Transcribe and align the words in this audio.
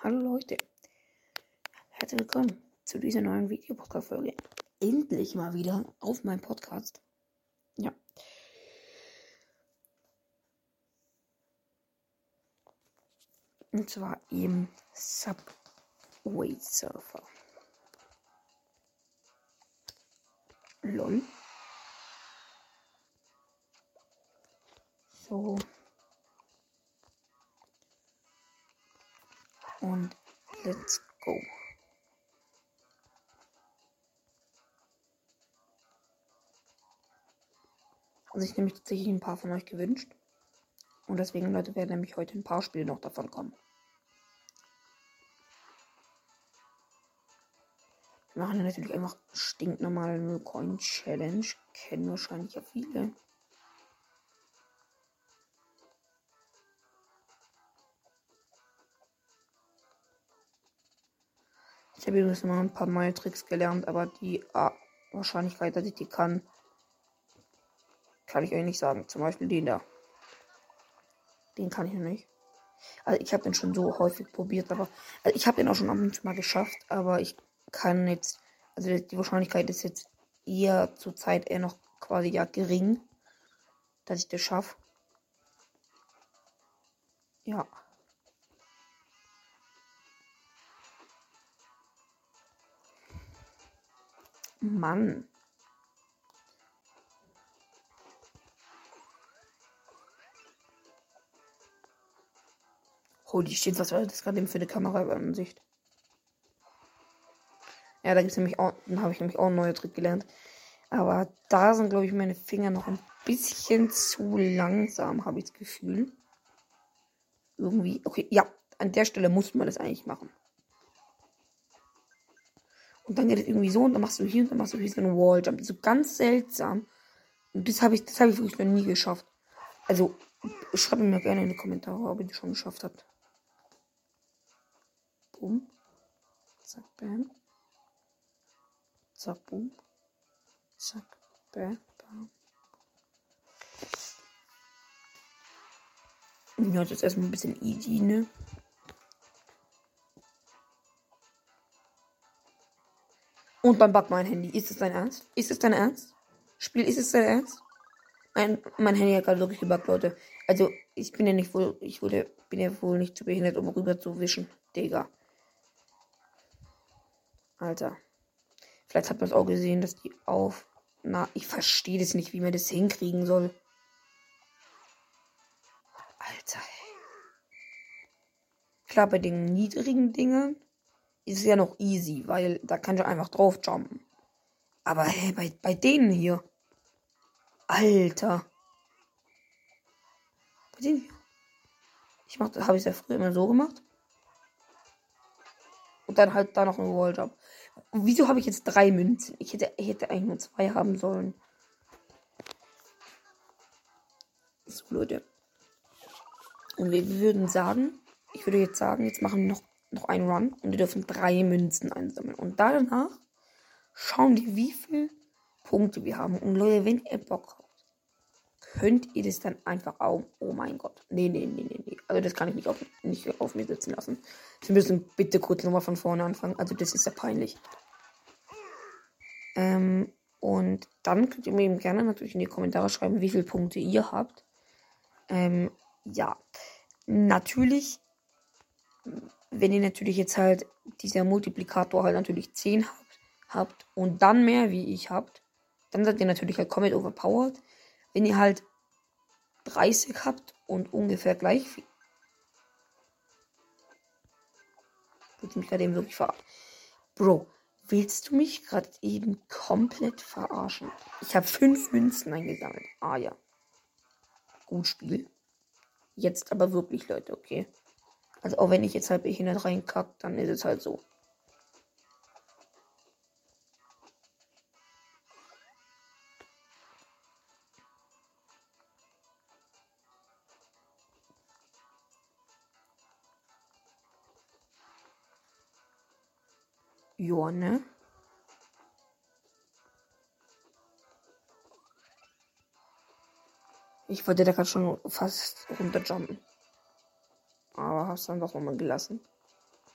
Hallo 0.00 0.34
Leute, 0.34 0.56
herzlich 1.88 2.20
willkommen 2.20 2.62
zu 2.84 3.00
dieser 3.00 3.20
neuen 3.20 3.50
Videopodcast-Folge. 3.50 4.32
Endlich 4.78 5.34
mal 5.34 5.54
wieder 5.54 5.92
auf 5.98 6.22
meinem 6.22 6.40
Podcast. 6.40 7.02
Ja. 7.74 7.92
Und 13.72 13.90
zwar 13.90 14.20
im 14.30 14.68
Subway 14.94 16.56
Surfer. 16.60 17.24
Lol. 20.82 21.22
So. 25.10 25.58
Let's 30.68 31.02
go. 31.24 31.40
Also 38.30 38.46
ich 38.46 38.56
nämlich 38.56 38.74
tatsächlich 38.74 39.08
ein 39.08 39.20
paar 39.20 39.36
von 39.36 39.50
euch 39.52 39.64
gewünscht. 39.64 40.14
Und 41.06 41.16
deswegen, 41.16 41.52
Leute, 41.52 41.74
werden 41.74 41.88
nämlich 41.88 42.16
heute 42.16 42.38
ein 42.38 42.44
paar 42.44 42.60
Spiele 42.60 42.84
noch 42.84 43.00
davon 43.00 43.30
kommen. 43.30 43.56
Wir 48.34 48.44
machen 48.44 48.62
natürlich 48.62 48.92
einfach 48.94 49.16
stinknormale 49.32 50.38
Coin 50.40 50.76
Challenge. 50.78 51.46
Kennen 51.72 52.10
wahrscheinlich 52.10 52.54
ja 52.54 52.62
viele. 52.62 53.12
Ich 61.98 62.06
habe 62.06 62.18
übrigens 62.20 62.44
noch 62.44 62.54
ein 62.54 62.72
paar 62.72 62.86
neue 62.86 63.12
Tricks 63.12 63.44
gelernt, 63.46 63.88
aber 63.88 64.06
die 64.06 64.44
ah, 64.54 64.72
Wahrscheinlichkeit, 65.12 65.74
dass 65.74 65.84
ich 65.84 65.94
die 65.94 66.06
kann, 66.06 66.42
kann 68.26 68.44
ich 68.44 68.52
euch 68.52 68.64
nicht 68.64 68.78
sagen. 68.78 69.08
Zum 69.08 69.22
Beispiel 69.22 69.48
den 69.48 69.66
da. 69.66 69.80
Den 71.56 71.70
kann 71.70 71.86
ich 71.86 71.94
noch 71.94 72.02
nicht. 72.02 72.28
Also 73.04 73.20
ich 73.20 73.32
habe 73.32 73.42
den 73.42 73.54
schon 73.54 73.74
so 73.74 73.98
häufig 73.98 74.30
probiert, 74.32 74.70
aber 74.70 74.88
also 75.24 75.36
ich 75.36 75.48
habe 75.48 75.56
den 75.56 75.66
auch 75.66 75.74
schon 75.74 75.90
am 75.90 76.12
mal 76.22 76.36
geschafft, 76.36 76.78
aber 76.88 77.20
ich 77.20 77.36
kann 77.72 78.06
jetzt, 78.06 78.38
also 78.76 78.96
die 78.96 79.16
Wahrscheinlichkeit 79.16 79.68
ist 79.68 79.82
jetzt 79.82 80.08
eher 80.46 80.94
zur 80.94 81.16
Zeit 81.16 81.50
eher 81.50 81.58
noch 81.58 81.76
quasi 81.98 82.28
ja 82.28 82.44
gering, 82.44 83.00
dass 84.04 84.20
ich 84.20 84.28
das 84.28 84.40
schaffe. 84.40 84.76
Ja. 87.44 87.66
Mann. 94.60 95.28
Holy 103.26 103.54
shit, 103.54 103.78
was 103.78 103.92
war 103.92 104.04
das 104.04 104.22
gerade 104.22 104.46
für 104.46 104.56
eine 104.56 104.66
Kameraansicht? 104.66 105.60
Ja, 108.02 108.14
da 108.14 108.22
gibt 108.22 108.30
es 108.30 108.36
nämlich 108.38 108.58
auch, 108.58 108.72
dann 108.86 109.02
habe 109.02 109.12
ich 109.12 109.20
nämlich 109.20 109.38
auch 109.38 109.46
einen 109.46 109.56
neuen 109.56 109.74
Trick 109.74 109.94
gelernt. 109.94 110.24
Aber 110.90 111.28
da 111.50 111.74
sind, 111.74 111.90
glaube 111.90 112.06
ich, 112.06 112.12
meine 112.12 112.34
Finger 112.34 112.70
noch 112.70 112.88
ein 112.88 112.98
bisschen 113.26 113.90
zu 113.90 114.38
langsam, 114.38 115.26
habe 115.26 115.38
ich 115.38 115.44
das 115.46 115.52
Gefühl. 115.52 116.10
Irgendwie, 117.58 118.00
okay, 118.04 118.26
ja, 118.30 118.46
an 118.78 118.92
der 118.92 119.04
Stelle 119.04 119.28
muss 119.28 119.54
man 119.54 119.66
das 119.66 119.76
eigentlich 119.76 120.06
machen. 120.06 120.30
Und 123.08 123.16
dann 123.16 123.28
geht 123.28 123.38
es 123.38 123.46
irgendwie 123.46 123.70
so 123.70 123.84
und 123.84 123.94
dann 123.94 124.02
machst 124.02 124.20
du 124.20 124.24
hier 124.24 124.42
und 124.42 124.50
dann 124.50 124.58
machst 124.58 124.74
du 124.74 124.78
hier 124.78 124.90
so 124.90 125.00
einen 125.00 125.16
Walljump. 125.16 125.64
So 125.64 125.74
ganz 125.74 126.18
seltsam. 126.18 126.86
Und 127.54 127.66
das 127.66 127.80
habe 127.80 127.94
ich, 127.94 128.02
habe 128.20 128.30
ich 128.30 128.36
wirklich 128.36 128.58
noch 128.58 128.66
nie 128.66 128.84
geschafft. 128.84 129.24
Also, 129.86 130.14
schreibt 130.74 131.00
mir 131.00 131.18
gerne 131.22 131.42
in 131.42 131.48
die 131.48 131.56
Kommentare, 131.56 131.98
ob 131.98 132.20
ihr 132.20 132.26
das 132.26 132.36
schon 132.36 132.50
geschafft 132.50 132.84
habt. 132.84 133.06
Boom. 135.32 135.66
Zack, 136.62 136.84
bam. 136.98 137.30
Zack, 139.14 139.46
boom. 139.46 139.70
Zack, 140.76 141.16
bam, 141.50 141.78
bam. 141.96 142.30
Ja, 146.74 146.82
das 146.82 146.90
ist 146.90 147.02
erstmal 147.04 147.28
ein 147.28 147.30
bisschen 147.30 147.58
easy, 147.62 148.00
ne? 148.00 148.26
Und 153.68 153.78
dann 153.80 153.92
backt 153.92 154.08
mein 154.08 154.24
Handy. 154.24 154.48
Ist 154.48 154.70
es 154.70 154.78
dein 154.78 154.92
Ernst? 154.92 155.28
Ist 155.34 155.50
es 155.50 155.58
dein 155.58 155.74
Ernst? 155.74 156.14
Spiel, 156.56 156.84
ist 156.84 156.96
es 156.96 157.12
dein 157.12 157.24
Ernst? 157.24 157.62
Mein, 158.34 158.62
mein 158.78 158.94
Handy 158.94 159.14
hat 159.14 159.24
gerade 159.24 159.40
wirklich 159.40 159.60
gebackt, 159.60 159.86
Leute. 159.88 160.16
Also, 160.46 160.70
ich 160.94 161.12
bin 161.12 161.26
ja 161.26 161.34
nicht 161.34 161.52
wohl, 161.52 161.76
ich 161.82 162.00
wurde, 162.00 162.30
bin 162.48 162.60
ja 162.60 162.70
wohl 162.80 162.98
nicht 162.98 163.14
zu 163.14 163.26
behindert, 163.26 163.58
um 163.58 163.68
rüber 163.68 164.00
zu 164.00 164.18
wischen. 164.20 164.48
Digga. 164.74 165.10
Alter. 167.58 167.96
Vielleicht 168.86 169.10
hat 169.10 169.20
man 169.20 169.26
es 169.26 169.34
auch 169.34 169.44
gesehen, 169.44 169.82
dass 169.82 169.96
die 169.96 170.14
auf. 170.24 170.66
Na, 171.02 171.28
ich 171.34 171.46
verstehe 171.46 171.98
das 171.98 172.14
nicht, 172.14 172.32
wie 172.32 172.40
man 172.40 172.52
das 172.52 172.70
hinkriegen 172.70 173.26
soll. 173.26 173.50
Alter. 176.18 176.60
Klar, 178.86 179.08
bei 179.08 179.18
den 179.18 179.44
niedrigen 179.44 180.14
Dingen 180.14 180.56
ist 181.28 181.44
ja 181.44 181.56
noch 181.56 181.78
easy, 181.78 182.24
weil 182.26 182.60
da 182.62 182.78
kann 182.78 182.96
ich 182.96 183.04
einfach 183.04 183.28
drauf 183.28 183.58
jumpen. 183.62 184.04
Aber 184.84 185.04
hey, 185.04 185.32
bei, 185.32 185.52
bei 185.60 185.74
denen 185.74 186.10
hier. 186.10 186.42
Alter. 187.66 188.46
Bei 190.72 190.80
denen 190.80 191.00
hier. 191.02 191.12
Ich 192.28 192.38
mach, 192.38 192.54
habe 192.54 192.76
ich 192.76 192.84
ja 192.84 192.92
früher 192.92 193.16
immer 193.16 193.32
so 193.32 193.46
gemacht. 193.46 193.82
Und 196.06 196.16
dann 196.16 196.32
halt 196.32 196.56
da 196.56 196.64
noch 196.64 196.78
ein 196.78 196.94
Walljump. 196.94 197.36
Wieso 197.92 198.28
habe 198.28 198.40
ich 198.40 198.46
jetzt 198.46 198.64
drei 198.64 198.90
Münzen? 198.90 199.36
Ich 199.38 199.52
hätte, 199.52 199.72
ich 199.76 199.88
hätte 199.88 200.10
eigentlich 200.10 200.24
nur 200.24 200.38
zwei 200.38 200.70
haben 200.70 200.96
sollen. 200.96 201.34
So, 204.64 204.84
Leute. 204.90 205.22
Und 206.76 206.90
wir 206.90 207.06
würden 207.20 207.48
sagen, 207.48 207.98
ich 208.32 208.46
würde 208.46 208.58
jetzt 208.58 208.78
sagen, 208.78 209.04
jetzt 209.04 209.20
machen 209.20 209.42
wir 209.42 209.48
noch 209.48 209.62
noch 209.90 210.04
einen 210.04 210.30
Run 210.30 210.54
und 210.62 210.70
wir 210.70 210.78
dürfen 210.78 211.06
drei 211.06 211.42
Münzen 211.44 211.92
einsammeln. 211.92 212.34
Und 212.34 212.60
danach 212.60 213.10
schauen 213.94 214.36
wir, 214.36 214.56
wie 214.56 214.72
viele 214.72 215.08
Punkte 215.64 216.04
wir 216.04 216.16
haben. 216.16 216.38
Und 216.38 216.54
Leute, 216.54 216.84
wenn 216.84 217.02
ihr 217.10 217.18
Bock 217.18 217.56
habt, 217.58 217.68
könnt 218.60 219.14
ihr 219.14 219.22
das 219.22 219.40
dann 219.40 219.56
einfach 219.64 219.98
auch. 220.00 220.24
Oh 220.38 220.52
mein 220.52 220.78
Gott. 220.78 221.04
Nee, 221.08 221.28
nee, 221.28 221.46
nee, 221.46 221.64
nee, 221.68 221.80
nee. 221.84 221.96
Also 222.06 222.20
das 222.20 222.34
kann 222.34 222.48
ich 222.48 222.54
nicht 222.54 222.68
auf, 222.68 222.84
nicht 223.02 223.40
auf 223.40 223.54
mir 223.54 223.66
sitzen 223.66 223.94
lassen. 223.94 224.18
Wir 224.66 224.74
müssen 224.74 225.08
bitte 225.16 225.40
kurz 225.40 225.64
nochmal 225.64 225.80
von 225.80 225.96
vorne 225.96 226.24
anfangen. 226.24 226.58
Also 226.58 226.74
das 226.74 226.94
ist 226.94 227.06
ja 227.06 227.12
peinlich. 227.12 227.56
Ähm, 229.56 230.12
und 230.40 230.88
dann 231.02 231.30
könnt 231.30 231.46
ihr 231.46 231.52
mir 231.52 231.62
eben 231.62 231.78
gerne 231.78 232.04
natürlich 232.04 232.34
in 232.34 232.40
die 232.40 232.46
Kommentare 232.46 232.88
schreiben, 232.88 233.20
wie 233.20 233.30
viele 233.30 233.44
Punkte 233.44 233.78
ihr 233.78 234.12
habt. 234.12 234.44
Ähm, 235.28 235.70
ja. 236.04 236.36
Natürlich 237.06 238.00
wenn 239.50 239.72
ihr 239.72 239.80
natürlich 239.80 240.16
jetzt 240.16 240.36
halt 240.36 240.66
dieser 241.00 241.24
Multiplikator 241.24 242.04
halt 242.04 242.14
natürlich 242.14 242.54
10 242.54 242.86
habt, 242.86 243.08
habt 243.48 243.86
und 243.94 244.22
dann 244.22 244.44
mehr 244.44 244.70
wie 244.70 244.92
ich 244.92 245.10
habt, 245.10 245.42
dann 245.90 246.04
seid 246.04 246.20
ihr 246.20 246.26
natürlich 246.26 246.58
halt 246.58 246.68
komplett 246.68 246.94
overpowered. 246.94 247.60
Wenn 248.12 248.26
ihr 248.26 248.36
halt 248.36 248.62
30 249.64 250.24
habt 250.24 250.54
und 250.66 250.92
ungefähr 250.92 251.34
gleich 251.34 251.68
viel. 251.68 251.84
Willst 255.40 255.56
du 255.56 255.60
mich 255.60 255.68
gerade 255.68 255.84
eben 255.84 255.94
wirklich 255.94 256.16
verarschen? 256.16 256.44
Bro, 257.14 257.46
willst 257.84 258.30
du 258.30 258.36
mich 258.36 258.64
gerade 258.64 258.88
eben 259.02 259.40
komplett 259.48 260.20
verarschen? 260.20 260.90
Ich 261.20 261.36
habe 261.36 261.46
fünf 261.46 261.92
Münzen 261.92 262.32
eingesammelt. 262.32 262.86
Ah 263.00 263.16
ja. 263.16 263.36
Gut 264.66 264.86
Spiel. 264.86 265.30
Jetzt 266.16 266.50
aber 266.50 266.72
wirklich, 266.72 267.08
Leute, 267.08 267.32
okay? 267.32 267.66
Also 268.42 268.58
auch 268.58 268.70
wenn 268.70 268.84
ich 268.84 268.94
jetzt 268.94 269.10
halt 269.10 269.24
behindert 269.24 269.64
reinkacke, 269.64 270.14
dann 270.20 270.38
ist 270.38 270.48
es 270.48 270.64
halt 270.64 270.80
so. 270.80 271.00
Ja, 287.16 287.50
ne? 287.50 287.82
Ich 294.06 294.26
wollte 294.26 294.44
da 294.44 294.52
gerade 294.52 294.68
schon 294.68 294.98
fast 295.06 295.66
runterjumpen. 295.78 296.38
Hast 298.08 298.28
dann 298.28 298.40
doch 298.40 298.54
nochmal 298.54 298.76
gelassen. 298.76 299.20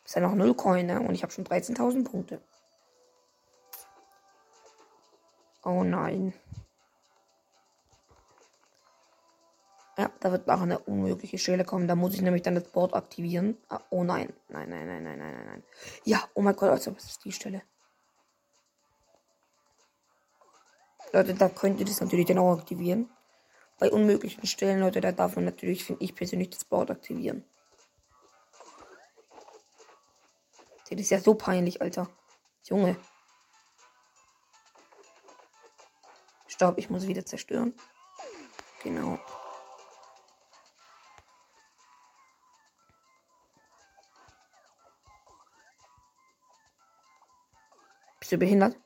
Ist 0.05 0.15
ja 0.15 0.21
noch 0.21 0.35
0 0.35 0.53
Coin, 0.53 0.85
ne? 0.85 1.01
Und 1.01 1.15
ich 1.15 1.23
habe 1.23 1.33
schon 1.33 1.45
13.000 1.45 2.03
Punkte. 2.03 2.41
Oh 5.63 5.83
nein. 5.83 6.33
Ja, 9.97 10.11
da 10.19 10.31
wird 10.31 10.47
noch 10.47 10.61
eine 10.61 10.79
unmögliche 10.79 11.37
Stelle 11.37 11.65
kommen. 11.65 11.87
Da 11.87 11.95
muss 11.95 12.13
ich 12.13 12.21
nämlich 12.21 12.41
dann 12.43 12.55
das 12.55 12.65
Board 12.65 12.93
aktivieren. 12.93 13.57
Ah, 13.69 13.79
oh 13.89 14.03
nein. 14.03 14.33
Nein, 14.49 14.69
nein, 14.69 14.87
nein, 14.87 15.03
nein, 15.03 15.19
nein, 15.19 15.35
nein, 15.35 15.45
nein. 15.45 15.63
Ja, 16.03 16.23
oh 16.33 16.41
mein 16.41 16.55
Gott, 16.55 16.69
also 16.69 16.95
was 16.95 17.05
ist 17.05 17.25
die 17.25 17.31
Stelle? 17.31 17.63
Leute, 21.11 21.33
da 21.33 21.49
könnt 21.49 21.79
ihr 21.79 21.85
das 21.85 22.01
natürlich 22.01 22.25
dann 22.25 22.39
auch 22.39 22.57
aktivieren. 22.57 23.09
Bei 23.79 23.91
unmöglichen 23.91 24.45
Stellen, 24.47 24.79
Leute, 24.79 25.01
da 25.01 25.11
darf 25.11 25.35
man 25.35 25.45
natürlich, 25.45 25.83
finde 25.83 26.03
ich 26.03 26.15
persönlich, 26.15 26.49
das 26.49 26.65
Board 26.65 26.91
aktivieren. 26.91 27.45
Das 30.89 30.99
ist 30.99 31.09
ja 31.09 31.19
so 31.19 31.33
peinlich, 31.33 31.81
Alter. 31.81 32.09
Junge. 32.65 32.97
Stopp, 36.47 36.77
ich 36.77 36.89
muss 36.89 37.07
wieder 37.07 37.25
zerstören. 37.25 37.73
Genau. 38.83 39.17
Bist 48.19 48.31
du 48.31 48.37
behindert? 48.37 48.77